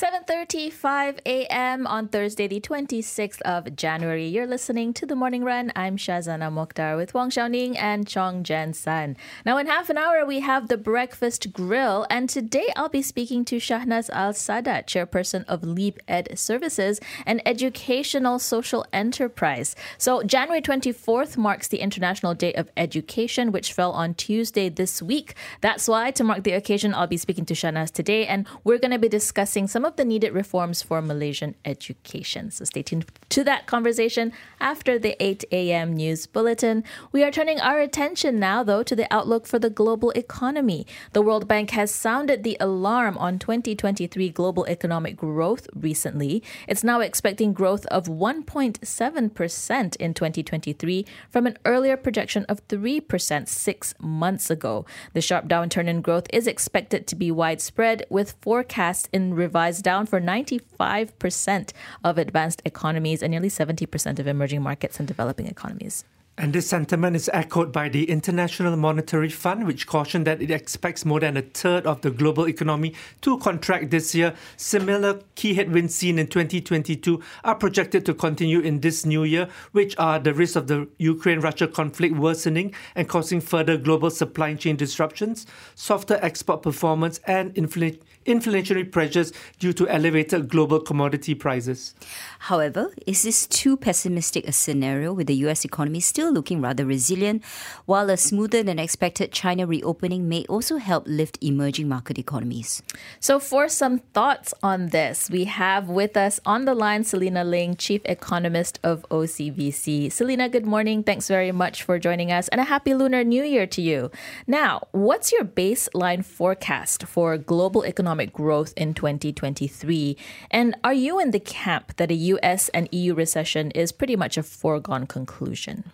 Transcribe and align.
7:35 0.00 1.18
a.m. 1.26 1.86
on 1.86 2.08
Thursday, 2.08 2.48
the 2.48 2.58
26th 2.58 3.42
of 3.42 3.76
January. 3.76 4.26
You're 4.26 4.46
listening 4.46 4.94
to 4.94 5.04
the 5.04 5.14
Morning 5.14 5.44
Run. 5.44 5.70
I'm 5.76 5.98
Shazana 5.98 6.50
Mokhtar 6.50 6.96
with 6.96 7.12
Wang 7.12 7.28
Xiaoning 7.28 7.76
and 7.76 8.08
Chong 8.08 8.42
Jen 8.42 8.72
San. 8.72 9.14
Now, 9.44 9.58
in 9.58 9.66
half 9.66 9.90
an 9.90 9.98
hour, 9.98 10.24
we 10.24 10.40
have 10.40 10.68
the 10.68 10.78
Breakfast 10.78 11.52
Grill, 11.52 12.06
and 12.08 12.30
today 12.30 12.72
I'll 12.76 12.88
be 12.88 13.02
speaking 13.02 13.44
to 13.44 13.56
Shahnaz 13.56 14.08
Al 14.08 14.32
Sadat, 14.32 14.86
chairperson 14.86 15.44
of 15.44 15.62
Leap 15.62 15.98
Ed 16.08 16.38
Services, 16.38 16.98
an 17.26 17.42
educational 17.44 18.38
social 18.38 18.86
enterprise. 18.94 19.76
So, 19.98 20.22
January 20.22 20.62
24th 20.62 21.36
marks 21.36 21.68
the 21.68 21.80
International 21.80 22.32
Day 22.32 22.54
of 22.54 22.70
Education, 22.74 23.52
which 23.52 23.74
fell 23.74 23.92
on 23.92 24.14
Tuesday 24.14 24.70
this 24.70 25.02
week. 25.02 25.34
That's 25.60 25.86
why, 25.86 26.10
to 26.12 26.24
mark 26.24 26.44
the 26.44 26.52
occasion, 26.52 26.94
I'll 26.94 27.06
be 27.06 27.18
speaking 27.18 27.44
to 27.44 27.54
Shahnaz 27.54 27.90
today, 27.90 28.26
and 28.26 28.46
we're 28.64 28.78
going 28.78 28.92
to 28.92 28.98
be 28.98 29.10
discussing 29.10 29.66
some 29.66 29.84
of 29.84 29.89
of 29.90 29.96
the 29.96 30.04
needed 30.04 30.32
reforms 30.32 30.82
for 30.82 31.02
Malaysian 31.02 31.56
education. 31.64 32.50
So 32.52 32.64
stay 32.64 32.82
tuned 32.82 33.06
to 33.30 33.42
that 33.42 33.66
conversation 33.66 34.32
after 34.60 35.00
the 35.00 35.20
8 35.22 35.44
a.m. 35.50 35.94
news 35.94 36.26
bulletin. 36.26 36.84
We 37.10 37.24
are 37.24 37.32
turning 37.32 37.60
our 37.60 37.80
attention 37.80 38.38
now, 38.38 38.62
though, 38.62 38.84
to 38.84 38.94
the 38.94 39.12
outlook 39.12 39.48
for 39.48 39.58
the 39.58 39.68
global 39.68 40.10
economy. 40.12 40.86
The 41.12 41.22
World 41.22 41.48
Bank 41.48 41.70
has 41.70 41.92
sounded 41.92 42.44
the 42.44 42.56
alarm 42.60 43.18
on 43.18 43.40
2023 43.40 44.30
global 44.30 44.64
economic 44.66 45.16
growth 45.16 45.66
recently. 45.74 46.42
It's 46.68 46.84
now 46.84 47.00
expecting 47.00 47.52
growth 47.52 47.84
of 47.86 48.04
1.7% 48.04 49.96
in 49.96 50.14
2023 50.14 51.06
from 51.30 51.46
an 51.48 51.58
earlier 51.64 51.96
projection 51.96 52.44
of 52.48 52.66
3% 52.68 53.48
six 53.48 53.94
months 53.98 54.50
ago. 54.50 54.86
The 55.14 55.20
sharp 55.20 55.48
downturn 55.48 55.88
in 55.88 56.00
growth 56.00 56.28
is 56.32 56.46
expected 56.46 57.08
to 57.08 57.16
be 57.16 57.32
widespread, 57.32 58.06
with 58.08 58.36
forecasts 58.40 59.08
in 59.12 59.34
revised 59.34 59.69
down 59.78 60.06
for 60.06 60.20
95% 60.20 61.72
of 62.04 62.18
advanced 62.18 62.62
economies 62.64 63.22
and 63.22 63.30
nearly 63.30 63.48
70% 63.48 64.18
of 64.18 64.26
emerging 64.26 64.62
markets 64.62 64.98
and 64.98 65.08
developing 65.08 65.46
economies. 65.46 66.04
And 66.40 66.54
this 66.54 66.68
sentiment 66.68 67.16
is 67.16 67.28
echoed 67.34 67.70
by 67.70 67.90
the 67.90 68.08
International 68.08 68.74
Monetary 68.74 69.28
Fund, 69.28 69.66
which 69.66 69.86
cautioned 69.86 70.26
that 70.26 70.40
it 70.40 70.50
expects 70.50 71.04
more 71.04 71.20
than 71.20 71.36
a 71.36 71.42
third 71.42 71.86
of 71.86 72.00
the 72.00 72.10
global 72.10 72.48
economy 72.48 72.94
to 73.20 73.36
contract 73.40 73.90
this 73.90 74.14
year. 74.14 74.32
Similar 74.56 75.20
key 75.34 75.52
headwinds 75.52 75.94
seen 75.94 76.18
in 76.18 76.28
2022 76.28 77.22
are 77.44 77.54
projected 77.56 78.06
to 78.06 78.14
continue 78.14 78.60
in 78.60 78.80
this 78.80 79.04
new 79.04 79.22
year, 79.22 79.50
which 79.72 79.94
are 79.98 80.18
the 80.18 80.32
risk 80.32 80.56
of 80.56 80.66
the 80.66 80.88
Ukraine 80.96 81.40
Russia 81.40 81.68
conflict 81.68 82.16
worsening 82.16 82.74
and 82.94 83.06
causing 83.06 83.42
further 83.42 83.76
global 83.76 84.08
supply 84.08 84.54
chain 84.54 84.76
disruptions, 84.76 85.46
softer 85.74 86.18
export 86.22 86.62
performance, 86.62 87.20
and 87.26 87.54
infl- 87.54 88.00
inflationary 88.26 88.90
pressures 88.90 89.32
due 89.58 89.72
to 89.72 89.88
elevated 89.88 90.48
global 90.48 90.78
commodity 90.78 91.34
prices. 91.34 91.94
However, 92.40 92.92
is 93.06 93.22
this 93.22 93.46
too 93.46 93.76
pessimistic 93.76 94.46
a 94.46 94.52
scenario 94.52 95.12
with 95.12 95.26
the 95.26 95.36
US 95.46 95.64
economy 95.64 96.00
still 96.00 96.30
looking 96.30 96.60
rather 96.60 96.84
resilient, 96.84 97.42
while 97.86 98.10
a 98.10 98.16
smoother 98.16 98.62
than 98.62 98.78
expected 98.78 99.32
China 99.32 99.66
reopening 99.66 100.28
may 100.28 100.44
also 100.48 100.76
help 100.76 101.04
lift 101.06 101.38
emerging 101.42 101.88
market 101.88 102.18
economies. 102.18 102.82
So, 103.20 103.38
for 103.38 103.68
some 103.68 103.98
thoughts 104.12 104.52
on 104.62 104.88
this, 104.88 105.30
we 105.30 105.44
have 105.44 105.88
with 105.88 106.16
us 106.16 106.40
on 106.44 106.66
the 106.66 106.74
line 106.74 107.04
Selena 107.04 107.42
Ling, 107.44 107.76
Chief 107.76 108.02
Economist 108.04 108.78
of 108.82 109.06
OCBC. 109.10 110.12
Selena, 110.12 110.48
good 110.48 110.66
morning. 110.66 111.02
Thanks 111.02 111.28
very 111.28 111.52
much 111.52 111.82
for 111.82 111.98
joining 111.98 112.30
us, 112.30 112.48
and 112.48 112.60
a 112.60 112.64
happy 112.64 112.92
Lunar 112.94 113.24
New 113.24 113.42
Year 113.42 113.66
to 113.68 113.80
you. 113.80 114.10
Now, 114.46 114.88
what's 114.92 115.32
your 115.32 115.44
baseline 115.44 116.24
forecast 116.24 117.04
for 117.04 117.38
global 117.38 117.84
economic 117.84 118.09
growth 118.32 118.72
in 118.76 118.94
2023? 118.94 120.16
And 120.50 120.76
are 120.84 120.92
you 120.92 121.18
in 121.18 121.30
the 121.30 121.40
camp 121.40 121.96
that 121.96 122.10
a 122.10 122.14
US 122.14 122.68
and 122.70 122.88
EU 122.92 123.14
recession 123.14 123.70
is 123.72 123.92
pretty 123.92 124.16
much 124.16 124.36
a 124.36 124.42
foregone 124.42 125.06
conclusion? 125.06 125.90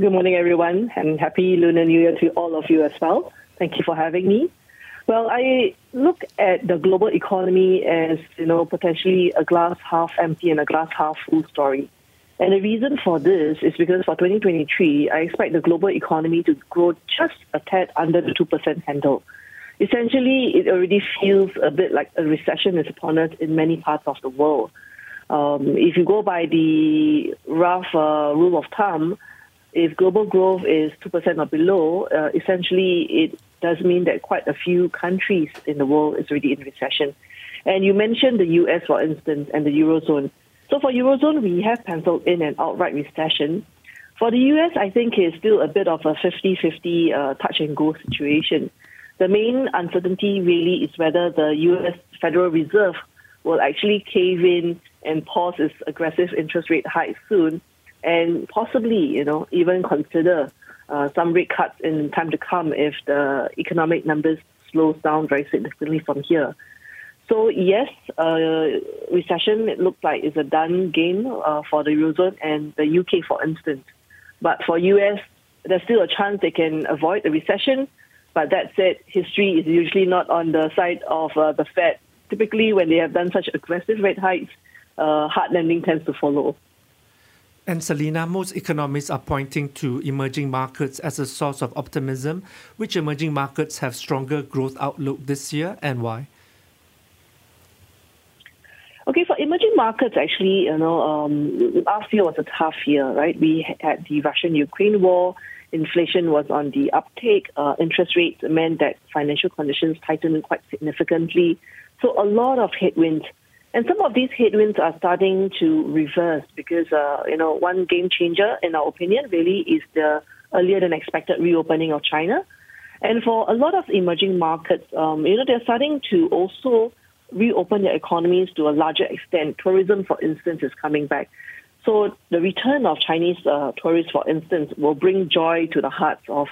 Good 0.00 0.12
morning, 0.12 0.34
everyone, 0.34 0.90
and 0.94 1.18
happy 1.18 1.56
Lunar 1.56 1.84
New 1.84 2.00
Year 2.00 2.16
to 2.20 2.28
all 2.30 2.56
of 2.56 2.70
you 2.70 2.84
as 2.84 2.92
well. 3.00 3.32
Thank 3.58 3.78
you 3.78 3.84
for 3.84 3.96
having 3.96 4.28
me. 4.28 4.50
Well, 5.08 5.28
I 5.30 5.74
look 5.92 6.22
at 6.38 6.66
the 6.66 6.76
global 6.76 7.08
economy 7.08 7.84
as, 7.84 8.18
you 8.36 8.46
know, 8.46 8.64
potentially 8.64 9.32
a 9.36 9.42
glass 9.42 9.76
half 9.82 10.12
empty 10.18 10.50
and 10.50 10.60
a 10.60 10.64
glass 10.64 10.88
half 10.96 11.16
full 11.28 11.44
story. 11.44 11.90
And 12.38 12.52
the 12.52 12.60
reason 12.60 12.98
for 13.02 13.18
this 13.18 13.58
is 13.62 13.74
because 13.76 14.04
for 14.04 14.14
2023, 14.14 15.10
I 15.10 15.20
expect 15.20 15.54
the 15.54 15.60
global 15.60 15.90
economy 15.90 16.42
to 16.44 16.54
grow 16.70 16.92
just 16.92 17.34
a 17.52 17.58
tad 17.58 17.90
under 17.96 18.20
the 18.20 18.32
2% 18.32 18.84
handle. 18.84 19.22
Essentially, 19.80 20.52
it 20.56 20.68
already 20.68 21.00
feels 21.20 21.50
a 21.62 21.70
bit 21.70 21.92
like 21.92 22.10
a 22.16 22.24
recession 22.24 22.78
is 22.78 22.86
upon 22.88 23.18
us 23.18 23.30
in 23.38 23.54
many 23.54 23.76
parts 23.76 24.04
of 24.06 24.16
the 24.22 24.28
world. 24.28 24.70
Um, 25.30 25.76
if 25.76 25.96
you 25.96 26.04
go 26.04 26.22
by 26.22 26.46
the 26.46 27.34
rough 27.46 27.86
uh, 27.94 28.34
rule 28.34 28.58
of 28.58 28.64
thumb, 28.76 29.18
if 29.72 29.96
global 29.96 30.24
growth 30.24 30.62
is 30.66 30.90
2% 31.04 31.38
or 31.38 31.46
below, 31.46 32.04
uh, 32.06 32.30
essentially 32.34 33.06
it 33.10 33.40
does 33.60 33.80
mean 33.80 34.04
that 34.04 34.22
quite 34.22 34.48
a 34.48 34.54
few 34.54 34.88
countries 34.88 35.50
in 35.66 35.78
the 35.78 35.86
world 35.86 36.16
is 36.18 36.26
already 36.30 36.52
in 36.52 36.60
recession. 36.60 37.14
And 37.64 37.84
you 37.84 37.92
mentioned 37.92 38.40
the 38.40 38.46
US, 38.46 38.82
for 38.86 39.00
instance, 39.00 39.50
and 39.52 39.66
the 39.66 39.70
Eurozone. 39.70 40.30
So 40.70 40.80
for 40.80 40.90
Eurozone, 40.90 41.42
we 41.42 41.62
have 41.62 41.84
penciled 41.84 42.26
in 42.26 42.42
an 42.42 42.56
outright 42.58 42.94
recession. 42.94 43.66
For 44.18 44.30
the 44.30 44.38
US, 44.38 44.72
I 44.76 44.90
think 44.90 45.14
it's 45.18 45.36
still 45.38 45.60
a 45.60 45.68
bit 45.68 45.86
of 45.86 46.00
a 46.04 46.14
50-50 46.14 47.14
uh, 47.14 47.34
touch 47.34 47.60
and 47.60 47.76
go 47.76 47.94
situation. 47.94 48.70
The 49.18 49.28
main 49.28 49.68
uncertainty 49.72 50.40
really 50.40 50.84
is 50.84 50.96
whether 50.96 51.30
the 51.30 51.54
US 51.56 51.98
Federal 52.20 52.50
Reserve 52.50 52.94
will 53.44 53.60
actually 53.60 54.04
cave 54.12 54.44
in 54.44 54.80
and 55.02 55.24
pause 55.24 55.54
its 55.58 55.74
aggressive 55.86 56.30
interest 56.36 56.70
rate 56.70 56.86
hike 56.86 57.16
soon 57.28 57.60
and 58.04 58.48
possibly, 58.48 59.06
you 59.06 59.24
know, 59.24 59.46
even 59.50 59.82
consider 59.82 60.52
uh, 60.88 61.08
some 61.14 61.32
rate 61.32 61.50
cuts 61.50 61.74
in 61.80 62.10
time 62.10 62.30
to 62.30 62.38
come 62.38 62.72
if 62.72 62.94
the 63.06 63.50
economic 63.58 64.06
numbers 64.06 64.38
slows 64.70 64.96
down 65.02 65.28
very 65.28 65.46
significantly 65.50 65.98
from 65.98 66.22
here. 66.22 66.54
So 67.28 67.48
yes, 67.48 67.88
uh, 68.16 68.66
recession 69.12 69.68
it 69.68 69.78
looks 69.78 70.02
like 70.02 70.24
is 70.24 70.36
a 70.36 70.44
done 70.44 70.90
game 70.90 71.26
uh, 71.26 71.62
for 71.68 71.84
the 71.84 71.90
eurozone 71.90 72.36
and 72.42 72.72
the 72.76 72.98
UK, 73.00 73.24
for 73.26 73.44
instance. 73.44 73.84
But 74.40 74.62
for 74.64 74.78
US, 74.78 75.20
there's 75.64 75.82
still 75.82 76.00
a 76.00 76.08
chance 76.08 76.40
they 76.40 76.50
can 76.50 76.86
avoid 76.86 77.24
the 77.24 77.30
recession. 77.30 77.88
But 78.34 78.50
that 78.50 78.72
said, 78.76 78.96
history 79.06 79.52
is 79.60 79.66
usually 79.66 80.06
not 80.06 80.30
on 80.30 80.52
the 80.52 80.70
side 80.76 81.02
of 81.08 81.36
uh, 81.36 81.52
the 81.52 81.64
Fed. 81.64 81.98
Typically, 82.30 82.72
when 82.72 82.88
they 82.88 82.96
have 82.96 83.12
done 83.12 83.30
such 83.32 83.48
aggressive 83.52 83.98
rate 84.00 84.18
hikes, 84.18 84.52
uh, 84.96 85.28
hard 85.28 85.52
landing 85.52 85.82
tends 85.82 86.04
to 86.06 86.12
follow. 86.12 86.56
And 87.66 87.84
Selena, 87.84 88.26
most 88.26 88.56
economists 88.56 89.10
are 89.10 89.18
pointing 89.18 89.70
to 89.74 89.98
emerging 90.00 90.50
markets 90.50 90.98
as 91.00 91.18
a 91.18 91.26
source 91.26 91.60
of 91.60 91.76
optimism. 91.76 92.42
Which 92.76 92.96
emerging 92.96 93.34
markets 93.34 93.78
have 93.78 93.94
stronger 93.94 94.40
growth 94.40 94.76
outlook 94.80 95.26
this 95.26 95.52
year 95.52 95.76
and 95.82 96.00
why? 96.00 96.28
Okay, 99.06 99.24
for 99.24 99.38
emerging 99.38 99.72
markets, 99.74 100.16
actually, 100.18 100.64
you 100.64 100.76
know, 100.76 101.00
um, 101.02 101.82
last 101.84 102.12
year 102.12 102.24
was 102.24 102.34
a 102.38 102.44
tough 102.44 102.74
year, 102.86 103.06
right? 103.10 103.38
We 103.40 103.66
had 103.80 104.06
the 104.08 104.20
Russian-Ukraine 104.20 105.00
war. 105.00 105.34
Inflation 105.72 106.30
was 106.30 106.46
on 106.50 106.70
the 106.70 106.92
uptake. 106.92 107.50
Uh, 107.56 107.74
interest 107.78 108.16
rates 108.16 108.40
meant 108.42 108.80
that 108.80 108.96
financial 109.12 109.50
conditions 109.50 109.96
tightened 110.06 110.42
quite 110.42 110.60
significantly. 110.70 111.58
So 112.00 112.20
a 112.20 112.24
lot 112.24 112.58
of 112.58 112.70
headwinds 112.78 113.24
and 113.74 113.84
some 113.86 114.00
of 114.00 114.14
these 114.14 114.30
headwinds 114.36 114.78
are 114.78 114.94
starting 114.98 115.50
to 115.60 115.92
reverse 115.92 116.44
because, 116.56 116.90
uh, 116.90 117.24
you 117.26 117.36
know, 117.36 117.52
one 117.52 117.84
game 117.84 118.08
changer, 118.10 118.56
in 118.62 118.74
our 118.74 118.88
opinion, 118.88 119.28
really 119.30 119.58
is 119.60 119.82
the 119.94 120.22
earlier 120.54 120.80
than 120.80 120.92
expected 120.92 121.40
reopening 121.40 121.92
of 121.92 122.02
China. 122.02 122.44
And 123.02 123.22
for 123.22 123.48
a 123.48 123.52
lot 123.52 123.74
of 123.74 123.84
emerging 123.88 124.38
markets, 124.38 124.86
um, 124.96 125.26
you 125.26 125.36
know, 125.36 125.44
they're 125.46 125.62
starting 125.62 126.00
to 126.10 126.28
also 126.28 126.92
reopen 127.30 127.82
their 127.82 127.94
economies 127.94 128.48
to 128.56 128.68
a 128.68 128.72
larger 128.72 129.04
extent. 129.04 129.56
Tourism, 129.62 130.04
for 130.04 130.18
instance, 130.20 130.62
is 130.62 130.72
coming 130.80 131.06
back. 131.06 131.28
So 131.84 132.16
the 132.30 132.40
return 132.40 132.86
of 132.86 132.98
Chinese 133.00 133.38
uh, 133.46 133.72
tourists, 133.80 134.10
for 134.12 134.28
instance, 134.28 134.72
will 134.76 134.94
bring 134.94 135.28
joy 135.28 135.68
to 135.72 135.80
the 135.80 135.90
hearts 135.90 136.22
of 136.28 136.48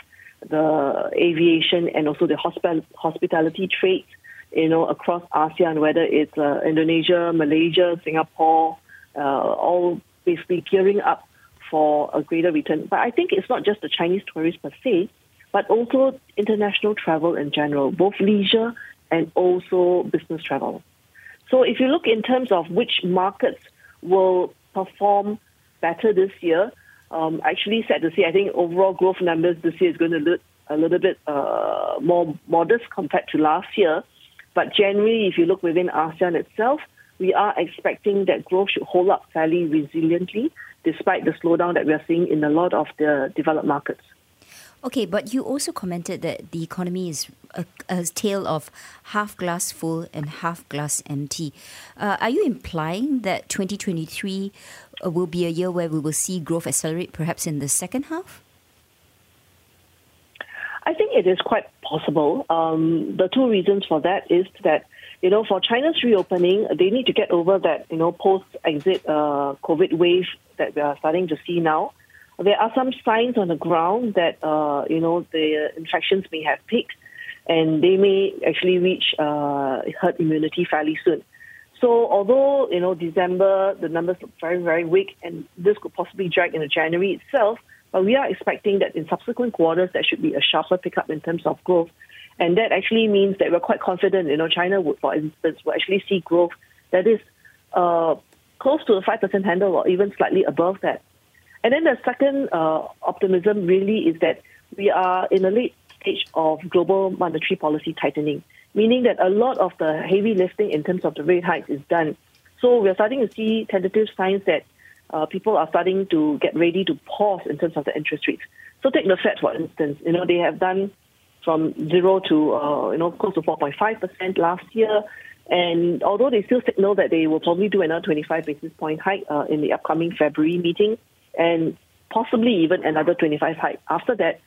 the 0.48 1.10
aviation 1.14 1.88
and 1.88 2.08
also 2.08 2.26
the 2.26 2.34
hospi- 2.34 2.84
hospitality 2.94 3.68
trade 3.68 4.06
you 4.52 4.68
know, 4.68 4.86
across 4.86 5.22
ASEAN, 5.34 5.80
whether 5.80 6.02
it's 6.02 6.36
uh, 6.38 6.60
Indonesia, 6.64 7.32
Malaysia, 7.34 8.00
Singapore, 8.04 8.78
uh, 9.14 9.20
all 9.20 10.00
basically 10.24 10.64
gearing 10.70 11.00
up 11.00 11.28
for 11.70 12.10
a 12.14 12.22
greater 12.22 12.52
return. 12.52 12.86
But 12.88 13.00
I 13.00 13.10
think 13.10 13.32
it's 13.32 13.48
not 13.48 13.64
just 13.64 13.80
the 13.80 13.88
Chinese 13.88 14.22
tourists 14.32 14.60
per 14.62 14.70
se, 14.82 15.10
but 15.52 15.68
also 15.68 16.18
international 16.36 16.94
travel 16.94 17.36
in 17.36 17.50
general, 17.50 17.90
both 17.90 18.14
leisure 18.20 18.74
and 19.10 19.30
also 19.34 20.04
business 20.04 20.42
travel. 20.42 20.82
So 21.50 21.62
if 21.62 21.78
you 21.78 21.88
look 21.88 22.06
in 22.06 22.22
terms 22.22 22.50
of 22.50 22.70
which 22.70 23.02
markets 23.04 23.60
will 24.02 24.52
perform 24.76 25.38
better 25.80 26.12
this 26.12 26.32
year, 26.40 26.70
um, 27.10 27.40
actually 27.44 27.84
sad 27.88 28.02
to 28.02 28.10
see, 28.14 28.24
I 28.24 28.32
think 28.32 28.52
overall 28.54 28.92
growth 28.92 29.20
numbers 29.20 29.56
this 29.62 29.80
year 29.80 29.90
is 29.90 29.96
going 29.96 30.10
to 30.10 30.18
look 30.18 30.40
a 30.68 30.76
little 30.76 30.98
bit 30.98 31.18
uh, 31.26 31.94
more 32.02 32.36
modest 32.46 32.84
compared 32.94 33.28
to 33.28 33.38
last 33.38 33.68
year. 33.76 34.02
But 34.54 34.74
generally, 34.74 35.26
if 35.26 35.38
you 35.38 35.46
look 35.46 35.62
within 35.62 35.88
ASEAN 35.88 36.34
itself, 36.34 36.80
we 37.18 37.32
are 37.32 37.54
expecting 37.56 38.26
that 38.26 38.44
growth 38.44 38.70
should 38.72 38.82
hold 38.82 39.08
up 39.08 39.24
fairly 39.32 39.62
resiliently 39.68 40.50
despite 40.84 41.24
the 41.24 41.32
slowdown 41.42 41.74
that 41.74 41.86
we 41.86 41.92
are 41.92 42.04
seeing 42.06 42.28
in 42.28 42.44
a 42.44 42.50
lot 42.50 42.74
of 42.74 42.86
the 42.98 43.32
developed 43.34 43.66
markets. 43.66 44.02
Okay, 44.84 45.06
but 45.06 45.32
you 45.32 45.42
also 45.42 45.72
commented 45.72 46.22
that 46.22 46.52
the 46.52 46.62
economy 46.62 47.08
is 47.08 47.26
a, 47.56 47.64
a 47.88 48.04
tale 48.04 48.46
of 48.46 48.70
half 49.04 49.36
glass 49.36 49.72
full 49.72 50.06
and 50.12 50.28
half 50.28 50.68
glass 50.68 51.02
empty. 51.06 51.52
Uh, 51.96 52.16
are 52.20 52.30
you 52.30 52.44
implying 52.44 53.20
that 53.20 53.48
2023 53.48 54.52
uh, 55.04 55.10
will 55.10 55.26
be 55.26 55.44
a 55.46 55.48
year 55.48 55.70
where 55.70 55.88
we 55.88 55.98
will 55.98 56.12
see 56.12 56.38
growth 56.38 56.66
accelerate 56.66 57.12
perhaps 57.12 57.46
in 57.46 57.58
the 57.58 57.68
second 57.68 58.04
half? 58.04 58.42
I 60.86 60.94
think 60.94 61.10
it 61.14 61.26
is 61.26 61.38
quite 61.40 61.64
possible. 61.82 62.46
Um, 62.48 63.16
the 63.16 63.28
two 63.28 63.48
reasons 63.48 63.84
for 63.86 64.00
that 64.02 64.30
is 64.30 64.46
that 64.62 64.86
you 65.20 65.30
know 65.30 65.44
for 65.44 65.60
China's 65.60 66.02
reopening, 66.04 66.68
they 66.78 66.90
need 66.90 67.06
to 67.06 67.12
get 67.12 67.32
over 67.32 67.58
that 67.58 67.86
you 67.90 67.96
know 67.96 68.12
post-exit 68.12 69.04
uh, 69.06 69.56
COVID 69.64 69.94
wave 69.94 70.26
that 70.58 70.76
we 70.76 70.82
are 70.82 70.96
starting 70.98 71.26
to 71.28 71.36
see 71.46 71.58
now. 71.58 71.92
There 72.38 72.56
are 72.56 72.70
some 72.74 72.92
signs 73.04 73.36
on 73.38 73.48
the 73.48 73.56
ground 73.56 74.14
that 74.14 74.38
uh, 74.44 74.84
you 74.88 75.00
know 75.00 75.26
the 75.32 75.72
infections 75.76 76.24
may 76.30 76.44
have 76.44 76.64
peaked, 76.68 76.92
and 77.48 77.82
they 77.82 77.96
may 77.96 78.34
actually 78.46 78.78
reach 78.78 79.14
uh, 79.18 79.82
herd 80.00 80.16
immunity 80.18 80.66
fairly 80.68 80.98
soon. 81.04 81.22
So 81.80 82.10
although 82.10 82.68
you 82.70 82.80
know 82.80 82.94
December 82.94 83.74
the 83.74 83.88
numbers 83.88 84.16
look 84.20 84.30
very 84.40 84.62
very 84.62 84.84
weak, 84.84 85.16
and 85.22 85.46
this 85.58 85.76
could 85.78 85.94
possibly 85.94 86.28
drag 86.28 86.54
into 86.54 86.68
January 86.68 87.20
itself 87.20 87.58
but 87.96 88.04
we 88.04 88.14
are 88.14 88.28
expecting 88.28 88.80
that 88.80 88.94
in 88.94 89.08
subsequent 89.08 89.54
quarters, 89.54 89.88
there 89.94 90.04
should 90.04 90.20
be 90.20 90.34
a 90.34 90.40
sharper 90.42 90.76
pickup 90.76 91.08
in 91.08 91.22
terms 91.22 91.46
of 91.46 91.62
growth. 91.64 91.88
And 92.38 92.58
that 92.58 92.70
actually 92.70 93.08
means 93.08 93.38
that 93.38 93.50
we're 93.50 93.58
quite 93.58 93.80
confident, 93.80 94.28
you 94.28 94.36
know, 94.36 94.48
China 94.48 94.82
would, 94.82 94.98
for 94.98 95.14
instance, 95.14 95.64
will 95.64 95.72
actually 95.72 96.04
see 96.06 96.20
growth 96.20 96.50
that 96.90 97.06
is 97.06 97.20
uh, 97.72 98.16
close 98.58 98.84
to 98.84 98.94
a 98.94 99.02
5% 99.02 99.44
handle 99.44 99.74
or 99.74 99.88
even 99.88 100.12
slightly 100.18 100.44
above 100.44 100.80
that. 100.82 101.00
And 101.64 101.72
then 101.72 101.84
the 101.84 101.96
second 102.04 102.50
uh, 102.52 102.86
optimism 103.00 103.66
really 103.66 104.00
is 104.00 104.20
that 104.20 104.42
we 104.76 104.90
are 104.90 105.26
in 105.30 105.46
a 105.46 105.50
late 105.50 105.74
of 106.34 106.60
global 106.68 107.10
monetary 107.10 107.56
policy 107.56 107.94
tightening, 108.00 108.42
meaning 108.74 109.04
that 109.04 109.20
a 109.20 109.28
lot 109.28 109.58
of 109.58 109.72
the 109.78 110.02
heavy 110.02 110.34
lifting 110.34 110.70
in 110.70 110.84
terms 110.84 111.04
of 111.04 111.14
the 111.14 111.24
rate 111.24 111.44
hikes 111.44 111.68
is 111.68 111.80
done. 111.88 112.16
So 112.60 112.80
we're 112.80 112.94
starting 112.94 113.26
to 113.26 113.32
see 113.34 113.66
tentative 113.68 114.08
signs 114.16 114.42
that 114.46 114.64
uh, 115.10 115.26
people 115.26 115.56
are 115.56 115.68
starting 115.68 116.06
to 116.08 116.38
get 116.38 116.56
ready 116.56 116.84
to 116.84 116.94
pause 117.06 117.42
in 117.48 117.58
terms 117.58 117.76
of 117.76 117.84
the 117.84 117.94
interest 117.96 118.26
rates. 118.26 118.42
So 118.82 118.90
take 118.90 119.06
the 119.06 119.16
Fed 119.22 119.38
for 119.40 119.54
instance. 119.54 120.00
You 120.04 120.12
know 120.12 120.26
they 120.26 120.38
have 120.38 120.58
done 120.58 120.90
from 121.44 121.74
zero 121.88 122.20
to 122.28 122.54
uh, 122.54 122.90
you 122.90 122.98
know 122.98 123.10
close 123.12 123.34
to 123.34 123.42
4.5 123.42 124.00
percent 124.00 124.38
last 124.38 124.64
year, 124.72 125.02
and 125.48 126.02
although 126.02 126.30
they 126.30 126.42
still 126.42 126.60
signal 126.64 126.94
that 126.96 127.10
they 127.10 127.26
will 127.26 127.40
probably 127.40 127.68
do 127.68 127.82
another 127.82 128.04
25 128.04 128.44
basis 128.44 128.72
point 128.78 129.00
hike 129.00 129.24
uh, 129.30 129.44
in 129.48 129.60
the 129.60 129.72
upcoming 129.72 130.12
February 130.12 130.58
meeting, 130.58 130.98
and 131.38 131.76
possibly 132.10 132.64
even 132.64 132.84
another 132.84 133.14
25 133.14 133.56
hike 133.56 133.80
after 133.88 134.16
that. 134.16 134.40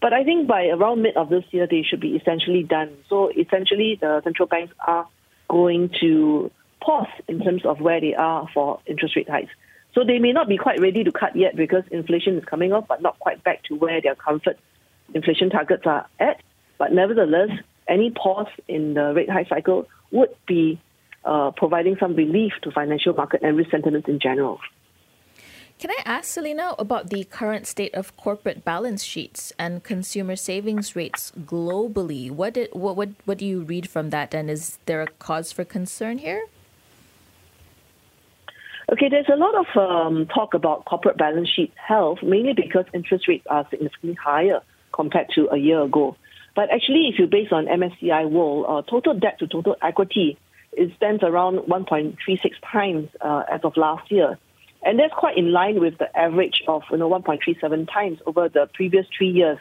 But 0.00 0.12
I 0.12 0.24
think 0.24 0.48
by 0.48 0.66
around 0.68 1.02
mid 1.02 1.16
of 1.16 1.28
this 1.28 1.44
year, 1.50 1.66
they 1.66 1.82
should 1.82 2.00
be 2.00 2.16
essentially 2.16 2.62
done. 2.62 2.96
So 3.08 3.30
essentially, 3.30 3.98
the 4.00 4.22
central 4.24 4.48
banks 4.48 4.74
are 4.86 5.06
going 5.48 5.90
to 6.00 6.50
pause 6.80 7.08
in 7.28 7.40
terms 7.40 7.64
of 7.66 7.80
where 7.80 8.00
they 8.00 8.14
are 8.14 8.48
for 8.54 8.80
interest 8.86 9.16
rate 9.16 9.28
hikes. 9.28 9.52
So 9.94 10.04
they 10.04 10.18
may 10.18 10.32
not 10.32 10.48
be 10.48 10.56
quite 10.56 10.80
ready 10.80 11.04
to 11.04 11.12
cut 11.12 11.36
yet 11.36 11.56
because 11.56 11.84
inflation 11.90 12.38
is 12.38 12.44
coming 12.44 12.72
off, 12.72 12.86
but 12.88 13.02
not 13.02 13.18
quite 13.18 13.42
back 13.42 13.64
to 13.64 13.74
where 13.74 14.00
their 14.00 14.14
comfort 14.14 14.58
inflation 15.12 15.50
targets 15.50 15.82
are 15.84 16.06
at. 16.18 16.40
But 16.78 16.92
nevertheless, 16.92 17.50
any 17.88 18.10
pause 18.10 18.46
in 18.68 18.94
the 18.94 19.12
rate 19.12 19.28
hike 19.28 19.48
cycle 19.48 19.88
would 20.12 20.34
be 20.46 20.80
uh, 21.24 21.50
providing 21.50 21.96
some 21.98 22.14
relief 22.14 22.52
to 22.62 22.70
financial 22.70 23.12
market 23.14 23.42
and 23.42 23.56
risk 23.56 23.70
sentiments 23.70 24.08
in 24.08 24.20
general. 24.20 24.60
Can 25.80 25.90
I 25.90 26.02
ask 26.04 26.26
Selena 26.26 26.74
about 26.78 27.08
the 27.08 27.24
current 27.24 27.66
state 27.66 27.94
of 27.94 28.14
corporate 28.18 28.66
balance 28.66 29.02
sheets 29.02 29.50
and 29.58 29.82
consumer 29.82 30.36
savings 30.36 30.94
rates 30.94 31.32
globally? 31.40 32.30
What, 32.30 32.52
did, 32.52 32.68
what, 32.72 32.96
what, 32.96 33.08
what 33.24 33.38
do 33.38 33.46
you 33.46 33.62
read 33.62 33.88
from 33.88 34.10
that, 34.10 34.34
and 34.34 34.50
is 34.50 34.78
there 34.84 35.00
a 35.00 35.06
cause 35.06 35.52
for 35.52 35.64
concern 35.64 36.18
here? 36.18 36.44
Okay, 38.92 39.08
there's 39.08 39.30
a 39.32 39.36
lot 39.36 39.54
of 39.54 39.74
um, 39.74 40.26
talk 40.26 40.52
about 40.52 40.84
corporate 40.84 41.16
balance 41.16 41.48
sheet 41.48 41.72
health, 41.76 42.18
mainly 42.22 42.52
because 42.52 42.84
interest 42.92 43.26
rates 43.26 43.46
are 43.48 43.66
significantly 43.70 44.18
higher 44.22 44.60
compared 44.92 45.30
to 45.36 45.48
a 45.50 45.56
year 45.56 45.80
ago. 45.80 46.14
But 46.54 46.70
actually, 46.70 47.08
if 47.08 47.18
you 47.18 47.26
base 47.26 47.52
on 47.52 47.64
MSCI 47.64 48.28
World, 48.28 48.66
uh, 48.68 48.82
total 48.90 49.14
debt 49.14 49.38
to 49.38 49.46
total 49.46 49.76
equity 49.80 50.36
it 50.72 50.94
stands 50.96 51.22
around 51.22 51.58
1.36 51.60 52.52
times 52.70 53.08
uh, 53.20 53.42
as 53.50 53.60
of 53.64 53.76
last 53.76 54.10
year, 54.10 54.38
and 54.82 54.98
that's 54.98 55.12
quite 55.14 55.36
in 55.36 55.52
line 55.52 55.80
with 55.80 55.98
the 55.98 56.16
average 56.18 56.62
of 56.66 56.82
you 56.90 56.96
know 56.96 57.08
1.37 57.10 57.92
times 57.92 58.18
over 58.26 58.48
the 58.48 58.68
previous 58.72 59.06
three 59.16 59.30
years. 59.30 59.58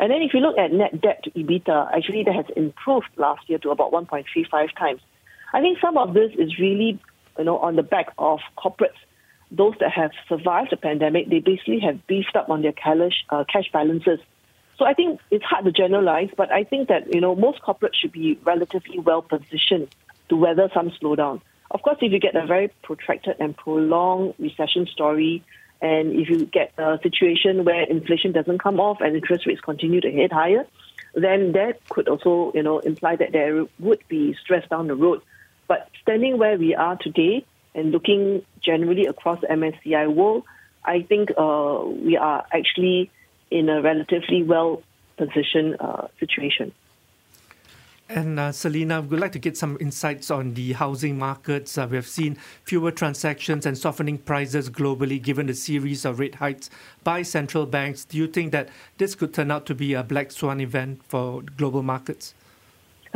And 0.00 0.10
then 0.10 0.22
if 0.22 0.34
you 0.34 0.40
look 0.40 0.58
at 0.58 0.72
net 0.72 1.00
debt 1.00 1.22
to 1.24 1.30
EBITDA, 1.30 1.96
actually 1.96 2.24
that 2.24 2.34
has 2.34 2.46
improved 2.56 3.08
last 3.16 3.48
year 3.48 3.58
to 3.58 3.70
about 3.70 3.92
1.35 3.92 4.76
times. 4.76 5.00
I 5.52 5.60
think 5.60 5.78
some 5.80 5.96
of 5.96 6.14
this 6.14 6.32
is 6.36 6.58
really 6.58 7.00
you 7.38 7.44
know, 7.44 7.58
on 7.58 7.76
the 7.76 7.82
back 7.82 8.12
of 8.18 8.40
corporates, 8.56 8.98
those 9.50 9.74
that 9.80 9.92
have 9.92 10.12
survived 10.28 10.70
the 10.70 10.76
pandemic, 10.76 11.28
they 11.28 11.40
basically 11.40 11.80
have 11.80 12.06
beefed 12.06 12.34
up 12.36 12.48
on 12.48 12.62
their 12.62 12.72
cash, 12.72 13.24
uh, 13.30 13.44
cash 13.50 13.70
balances. 13.72 14.18
So 14.78 14.84
I 14.84 14.94
think 14.94 15.20
it's 15.30 15.44
hard 15.44 15.64
to 15.66 15.72
generalize, 15.72 16.30
but 16.36 16.50
I 16.50 16.64
think 16.64 16.88
that, 16.88 17.14
you 17.14 17.20
know, 17.20 17.36
most 17.36 17.62
corporates 17.62 17.94
should 18.00 18.12
be 18.12 18.38
relatively 18.44 18.98
well 18.98 19.22
positioned 19.22 19.88
to 20.28 20.36
weather 20.36 20.68
some 20.74 20.90
slowdown. 20.90 21.40
Of 21.74 21.82
course, 21.82 21.98
if 22.00 22.12
you 22.12 22.20
get 22.20 22.36
a 22.36 22.46
very 22.46 22.68
protracted 22.82 23.36
and 23.40 23.56
prolonged 23.56 24.34
recession 24.38 24.86
story, 24.86 25.42
and 25.82 26.12
if 26.12 26.30
you 26.30 26.46
get 26.46 26.72
a 26.78 27.00
situation 27.02 27.64
where 27.64 27.82
inflation 27.82 28.30
doesn't 28.30 28.58
come 28.58 28.78
off 28.78 29.00
and 29.00 29.16
interest 29.16 29.44
rates 29.44 29.60
continue 29.60 30.00
to 30.00 30.10
head 30.10 30.30
higher, 30.30 30.66
then 31.14 31.50
that 31.52 31.80
could 31.88 32.08
also, 32.08 32.52
you 32.54 32.62
know, 32.62 32.78
imply 32.78 33.16
that 33.16 33.32
there 33.32 33.66
would 33.80 34.02
be 34.08 34.36
stress 34.40 34.66
down 34.68 34.86
the 34.86 34.94
road. 34.94 35.20
But 35.66 35.90
standing 36.00 36.38
where 36.38 36.56
we 36.56 36.76
are 36.76 36.96
today 36.96 37.44
and 37.74 37.90
looking 37.90 38.44
generally 38.62 39.06
across 39.06 39.40
the 39.40 39.48
MSCI 39.48 40.14
world, 40.14 40.44
I 40.84 41.02
think 41.02 41.30
uh, 41.36 41.82
we 41.86 42.16
are 42.16 42.46
actually 42.52 43.10
in 43.50 43.68
a 43.68 43.82
relatively 43.82 44.44
well 44.44 44.82
positioned 45.16 45.76
uh, 45.80 46.06
situation. 46.20 46.72
And 48.08 48.38
uh, 48.38 48.52
Selena, 48.52 49.00
we'd 49.00 49.18
like 49.18 49.32
to 49.32 49.38
get 49.38 49.56
some 49.56 49.78
insights 49.80 50.30
on 50.30 50.52
the 50.54 50.74
housing 50.74 51.18
markets. 51.18 51.78
Uh, 51.78 51.86
we 51.88 51.96
have 51.96 52.06
seen 52.06 52.36
fewer 52.64 52.90
transactions 52.90 53.64
and 53.64 53.78
softening 53.78 54.18
prices 54.18 54.68
globally 54.68 55.20
given 55.22 55.46
the 55.46 55.54
series 55.54 56.04
of 56.04 56.18
rate 56.18 56.34
hikes 56.34 56.68
by 57.02 57.22
central 57.22 57.64
banks. 57.64 58.04
Do 58.04 58.18
you 58.18 58.26
think 58.26 58.52
that 58.52 58.68
this 58.98 59.14
could 59.14 59.32
turn 59.32 59.50
out 59.50 59.64
to 59.66 59.74
be 59.74 59.94
a 59.94 60.02
black 60.02 60.32
swan 60.32 60.60
event 60.60 61.02
for 61.04 61.40
global 61.56 61.82
markets? 61.82 62.34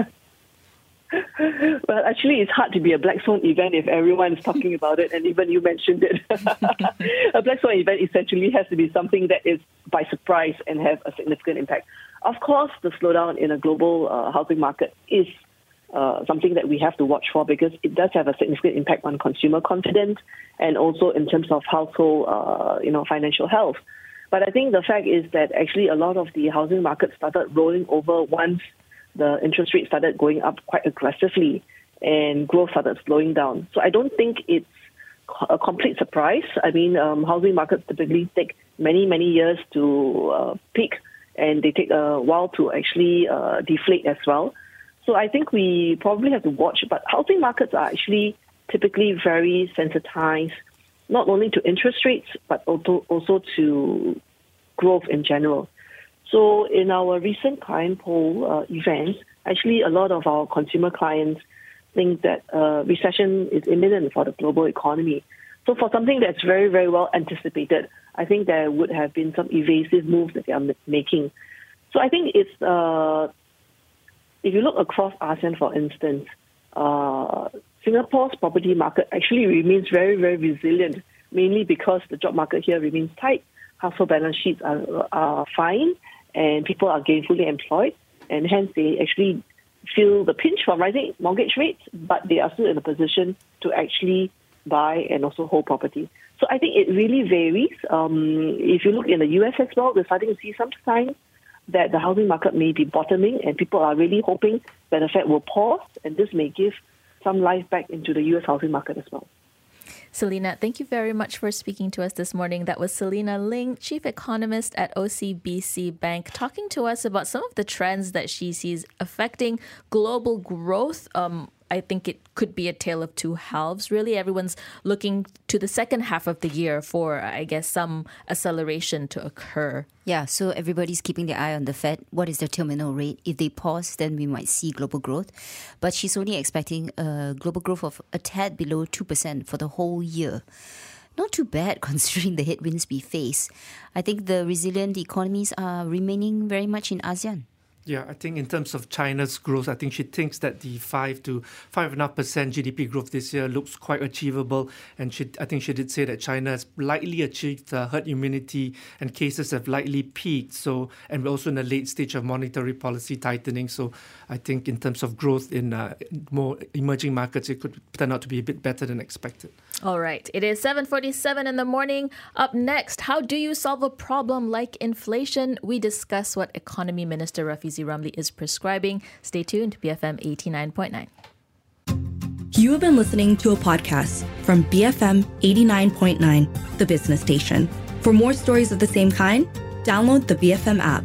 well, 1.08 2.04
actually, 2.06 2.40
it's 2.40 2.50
hard 2.50 2.72
to 2.72 2.80
be 2.80 2.92
a 2.92 2.98
black 2.98 3.22
swan 3.24 3.44
event 3.44 3.74
if 3.74 3.86
everyone 3.88 4.36
is 4.36 4.44
talking 4.44 4.74
about 4.74 4.98
it, 4.98 5.12
and 5.12 5.26
even 5.26 5.50
you 5.50 5.60
mentioned 5.60 6.02
it. 6.02 6.22
a 7.34 7.42
black 7.42 7.60
swan 7.60 7.74
event 7.74 8.00
essentially 8.00 8.50
has 8.50 8.66
to 8.68 8.76
be 8.76 8.90
something 8.92 9.28
that 9.28 9.46
is 9.46 9.60
by 9.90 10.04
surprise 10.04 10.54
and 10.66 10.80
have 10.80 11.00
a 11.06 11.12
significant 11.14 11.58
impact. 11.58 11.86
Of 12.22 12.40
course, 12.40 12.72
the 12.82 12.90
slowdown 12.90 13.38
in 13.38 13.50
a 13.50 13.58
global 13.58 14.08
uh, 14.10 14.32
housing 14.32 14.58
market 14.58 14.94
is 15.08 15.26
uh, 15.94 16.24
something 16.26 16.54
that 16.54 16.68
we 16.68 16.78
have 16.78 16.96
to 16.98 17.04
watch 17.04 17.26
for 17.32 17.44
because 17.44 17.72
it 17.82 17.94
does 17.94 18.10
have 18.12 18.28
a 18.28 18.36
significant 18.38 18.76
impact 18.76 19.04
on 19.04 19.18
consumer 19.18 19.60
confidence 19.60 20.18
and 20.58 20.76
also 20.76 21.10
in 21.10 21.26
terms 21.26 21.50
of 21.50 21.62
household, 21.70 22.26
uh, 22.28 22.78
you 22.82 22.90
know, 22.90 23.04
financial 23.08 23.48
health. 23.48 23.76
But 24.30 24.46
I 24.46 24.50
think 24.50 24.72
the 24.72 24.82
fact 24.86 25.06
is 25.06 25.30
that 25.32 25.52
actually 25.52 25.88
a 25.88 25.94
lot 25.94 26.16
of 26.16 26.28
the 26.34 26.48
housing 26.48 26.82
market 26.82 27.12
started 27.16 27.56
rolling 27.56 27.86
over 27.88 28.22
once 28.24 28.60
the 29.16 29.38
interest 29.42 29.72
rate 29.72 29.86
started 29.86 30.18
going 30.18 30.42
up 30.42 30.56
quite 30.66 30.84
aggressively 30.84 31.64
and 32.02 32.46
growth 32.46 32.70
started 32.70 32.98
slowing 33.06 33.34
down. 33.34 33.66
So 33.72 33.80
I 33.80 33.90
don't 33.90 34.14
think 34.16 34.38
it's 34.46 34.66
a 35.48 35.58
complete 35.58 35.98
surprise. 35.98 36.44
I 36.62 36.70
mean, 36.70 36.96
um, 36.96 37.24
housing 37.24 37.54
markets 37.54 37.84
typically 37.88 38.28
take 38.36 38.56
many, 38.78 39.06
many 39.06 39.30
years 39.30 39.58
to 39.72 40.30
uh, 40.34 40.54
peak 40.74 40.92
and 41.38 41.62
they 41.62 41.72
take 41.72 41.90
a 41.90 42.20
while 42.20 42.48
to 42.50 42.72
actually 42.72 43.28
uh, 43.28 43.60
deflate 43.62 44.06
as 44.06 44.16
well. 44.26 44.54
So 45.06 45.14
I 45.14 45.28
think 45.28 45.52
we 45.52 45.96
probably 46.00 46.30
have 46.32 46.42
to 46.42 46.50
watch. 46.50 46.84
But 46.88 47.02
housing 47.06 47.40
markets 47.40 47.72
are 47.72 47.86
actually 47.86 48.36
typically 48.70 49.18
very 49.24 49.72
sensitized, 49.74 50.52
not 51.08 51.28
only 51.28 51.48
to 51.50 51.66
interest 51.66 52.04
rates, 52.04 52.28
but 52.48 52.62
also, 52.66 53.42
to 53.56 54.20
growth 54.76 55.04
in 55.08 55.24
general. 55.24 55.68
So 56.30 56.66
in 56.66 56.90
our 56.90 57.18
recent 57.18 57.60
client 57.60 58.00
poll 58.00 58.46
uh, 58.50 58.66
events, 58.68 59.18
actually 59.46 59.80
a 59.80 59.88
lot 59.88 60.12
of 60.12 60.26
our 60.26 60.46
consumer 60.46 60.90
clients 60.90 61.40
think 61.94 62.22
that 62.22 62.42
uh, 62.52 62.84
recession 62.84 63.48
is 63.50 63.66
imminent 63.66 64.12
for 64.12 64.24
the 64.24 64.32
global 64.32 64.66
economy. 64.66 65.24
So 65.64 65.74
for 65.74 65.90
something 65.90 66.20
that's 66.20 66.42
very, 66.42 66.68
very 66.68 66.88
well 66.88 67.08
anticipated, 67.14 67.88
I 68.18 68.24
think 68.24 68.46
there 68.46 68.70
would 68.70 68.90
have 68.90 69.14
been 69.14 69.32
some 69.34 69.48
evasive 69.50 70.04
moves 70.04 70.34
that 70.34 70.44
they 70.46 70.52
are 70.52 70.62
making. 70.86 71.30
So 71.92 72.00
I 72.00 72.08
think 72.08 72.32
it's 72.34 72.60
uh, 72.60 73.28
if 74.42 74.52
you 74.52 74.60
look 74.60 74.76
across 74.76 75.14
ASEAN, 75.20 75.56
for 75.56 75.74
instance, 75.74 76.26
uh, 76.74 77.48
Singapore's 77.84 78.34
property 78.38 78.74
market 78.74 79.08
actually 79.12 79.46
remains 79.46 79.88
very, 79.90 80.16
very 80.16 80.36
resilient, 80.36 81.02
mainly 81.30 81.64
because 81.64 82.02
the 82.10 82.16
job 82.16 82.34
market 82.34 82.64
here 82.64 82.80
remains 82.80 83.10
tight, 83.20 83.44
household 83.78 84.08
balance 84.08 84.36
sheets 84.36 84.60
are, 84.62 85.08
are 85.12 85.46
fine, 85.56 85.94
and 86.34 86.64
people 86.64 86.88
are 86.88 87.00
gainfully 87.00 87.48
employed, 87.48 87.94
and 88.28 88.46
hence 88.46 88.70
they 88.74 88.98
actually 89.00 89.42
feel 89.94 90.24
the 90.24 90.34
pinch 90.34 90.60
from 90.64 90.80
rising 90.80 91.14
mortgage 91.18 91.54
rates, 91.56 91.80
but 91.94 92.20
they 92.28 92.40
are 92.40 92.52
still 92.54 92.66
in 92.66 92.76
a 92.76 92.80
position 92.80 93.36
to 93.62 93.72
actually 93.72 94.30
buy 94.68 95.06
and 95.10 95.24
also 95.24 95.46
hold 95.46 95.66
property. 95.66 96.08
So 96.40 96.46
I 96.50 96.58
think 96.58 96.76
it 96.76 96.92
really 96.92 97.28
varies. 97.28 97.76
Um, 97.90 98.56
if 98.60 98.84
you 98.84 98.92
look 98.92 99.08
in 99.08 99.18
the 99.18 99.26
US 99.26 99.54
as 99.58 99.68
well, 99.76 99.92
we're 99.94 100.04
starting 100.04 100.28
to 100.34 100.40
see 100.40 100.54
some 100.56 100.70
signs 100.84 101.16
that 101.68 101.92
the 101.92 101.98
housing 101.98 102.28
market 102.28 102.54
may 102.54 102.72
be 102.72 102.84
bottoming, 102.84 103.40
and 103.44 103.56
people 103.56 103.80
are 103.80 103.94
really 103.94 104.22
hoping 104.24 104.60
that 104.90 105.00
the 105.00 105.08
Fed 105.08 105.28
will 105.28 105.40
pause, 105.40 105.86
and 106.04 106.16
this 106.16 106.32
may 106.32 106.48
give 106.48 106.72
some 107.22 107.40
life 107.40 107.68
back 107.68 107.90
into 107.90 108.14
the 108.14 108.22
US 108.22 108.44
housing 108.46 108.70
market 108.70 108.96
as 108.96 109.04
well. 109.10 109.26
Selena, 110.10 110.56
thank 110.60 110.80
you 110.80 110.86
very 110.86 111.12
much 111.12 111.36
for 111.38 111.50
speaking 111.50 111.90
to 111.92 112.02
us 112.02 112.14
this 112.14 112.32
morning. 112.32 112.64
That 112.64 112.80
was 112.80 112.92
Selena 112.92 113.38
Ling, 113.38 113.76
Chief 113.76 114.06
Economist 114.06 114.74
at 114.76 114.94
OCBC 114.96 116.00
Bank, 116.00 116.30
talking 116.32 116.68
to 116.70 116.86
us 116.86 117.04
about 117.04 117.28
some 117.28 117.44
of 117.44 117.54
the 117.54 117.64
trends 117.64 118.12
that 118.12 118.30
she 118.30 118.52
sees 118.52 118.86
affecting 119.00 119.60
global 119.90 120.38
growth. 120.38 121.08
Um, 121.14 121.50
I 121.70 121.80
think 121.80 122.08
it 122.08 122.20
could 122.34 122.54
be 122.54 122.68
a 122.68 122.72
tale 122.72 123.02
of 123.02 123.14
two 123.14 123.34
halves. 123.34 123.90
Really, 123.90 124.16
everyone's 124.16 124.56
looking 124.84 125.26
to 125.48 125.58
the 125.58 125.68
second 125.68 126.02
half 126.02 126.26
of 126.26 126.40
the 126.40 126.48
year 126.48 126.80
for, 126.80 127.20
I 127.20 127.44
guess, 127.44 127.66
some 127.68 128.06
acceleration 128.28 129.08
to 129.08 129.24
occur. 129.24 129.86
Yeah, 130.04 130.24
so 130.24 130.50
everybody's 130.50 131.00
keeping 131.00 131.26
their 131.26 131.38
eye 131.38 131.54
on 131.54 131.66
the 131.66 131.74
Fed. 131.74 132.04
What 132.10 132.28
is 132.28 132.38
the 132.38 132.48
terminal 132.48 132.94
rate? 132.94 133.20
If 133.24 133.36
they 133.36 133.50
pause, 133.50 133.96
then 133.96 134.16
we 134.16 134.26
might 134.26 134.48
see 134.48 134.70
global 134.70 135.00
growth. 135.00 135.30
But 135.80 135.92
she's 135.92 136.16
only 136.16 136.36
expecting 136.36 136.90
a 136.96 137.34
global 137.38 137.60
growth 137.60 137.84
of 137.84 138.00
a 138.12 138.18
tad 138.18 138.56
below 138.56 138.86
2% 138.86 139.46
for 139.46 139.56
the 139.56 139.68
whole 139.68 140.02
year. 140.02 140.42
Not 141.18 141.32
too 141.32 141.44
bad 141.44 141.80
considering 141.82 142.36
the 142.36 142.44
headwinds 142.44 142.86
we 142.88 143.00
face. 143.00 143.50
I 143.94 144.00
think 144.00 144.26
the 144.26 144.46
resilient 144.46 144.96
economies 144.96 145.52
are 145.58 145.84
remaining 145.84 146.48
very 146.48 146.66
much 146.66 146.92
in 146.92 147.00
ASEAN. 147.00 147.44
Yeah, 147.88 148.04
I 148.06 148.12
think 148.12 148.36
in 148.36 148.44
terms 148.44 148.74
of 148.74 148.90
China's 148.90 149.38
growth, 149.38 149.66
I 149.66 149.74
think 149.74 149.94
she 149.94 150.02
thinks 150.02 150.40
that 150.40 150.60
the 150.60 150.76
five 150.76 151.22
to 151.22 151.40
five 151.70 151.92
and 151.92 152.02
a 152.02 152.04
half 152.04 152.16
percent 152.16 152.52
GDP 152.52 152.88
growth 152.90 153.12
this 153.12 153.32
year 153.32 153.48
looks 153.48 153.76
quite 153.76 154.02
achievable. 154.02 154.68
And 154.98 155.12
she, 155.12 155.30
I 155.40 155.46
think 155.46 155.62
she 155.62 155.72
did 155.72 155.90
say 155.90 156.04
that 156.04 156.20
China 156.20 156.50
has 156.50 156.66
likely 156.76 157.22
achieved 157.22 157.72
uh, 157.72 157.88
herd 157.88 158.06
immunity 158.06 158.74
and 159.00 159.14
cases 159.14 159.52
have 159.52 159.68
likely 159.68 160.02
peaked. 160.02 160.52
So, 160.52 160.90
and 161.08 161.24
we're 161.24 161.30
also 161.30 161.48
in 161.48 161.56
a 161.56 161.62
late 161.62 161.88
stage 161.88 162.14
of 162.14 162.24
monetary 162.24 162.74
policy 162.74 163.16
tightening. 163.16 163.68
So, 163.68 163.92
I 164.28 164.36
think 164.36 164.68
in 164.68 164.76
terms 164.76 165.02
of 165.02 165.16
growth 165.16 165.50
in 165.50 165.72
uh, 165.72 165.94
more 166.30 166.58
emerging 166.74 167.14
markets, 167.14 167.48
it 167.48 167.58
could 167.58 167.80
turn 167.96 168.12
out 168.12 168.20
to 168.20 168.28
be 168.28 168.38
a 168.38 168.42
bit 168.42 168.62
better 168.62 168.84
than 168.84 169.00
expected. 169.00 169.50
All 169.84 170.00
right, 170.00 170.28
it 170.34 170.42
is 170.42 170.60
7:47 170.60 171.46
in 171.46 171.54
the 171.54 171.64
morning. 171.64 172.10
Up 172.34 172.52
next, 172.52 173.02
how 173.02 173.20
do 173.20 173.36
you 173.36 173.54
solve 173.54 173.84
a 173.84 173.90
problem 173.90 174.50
like 174.50 174.74
inflation? 174.80 175.56
We 175.62 175.78
discuss 175.78 176.34
what 176.34 176.50
Economy 176.52 177.04
Minister 177.04 177.46
Rafizi 177.46 177.84
Ramli 177.84 178.10
is 178.18 178.32
prescribing. 178.32 179.02
Stay 179.22 179.44
tuned 179.44 179.74
to 179.74 179.78
BFM 179.78 180.18
89.9. 180.18 181.06
You 182.56 182.72
have 182.72 182.80
been 182.80 182.96
listening 182.96 183.36
to 183.36 183.52
a 183.52 183.56
podcast 183.56 184.24
from 184.42 184.64
BFM 184.64 185.22
89.9, 185.42 186.78
the 186.78 186.86
business 186.86 187.20
station. 187.20 187.68
For 188.00 188.12
more 188.12 188.32
stories 188.32 188.72
of 188.72 188.80
the 188.80 188.86
same 188.86 189.12
kind, 189.12 189.46
download 189.84 190.26
the 190.26 190.34
BFM 190.34 190.80
app. 190.80 191.04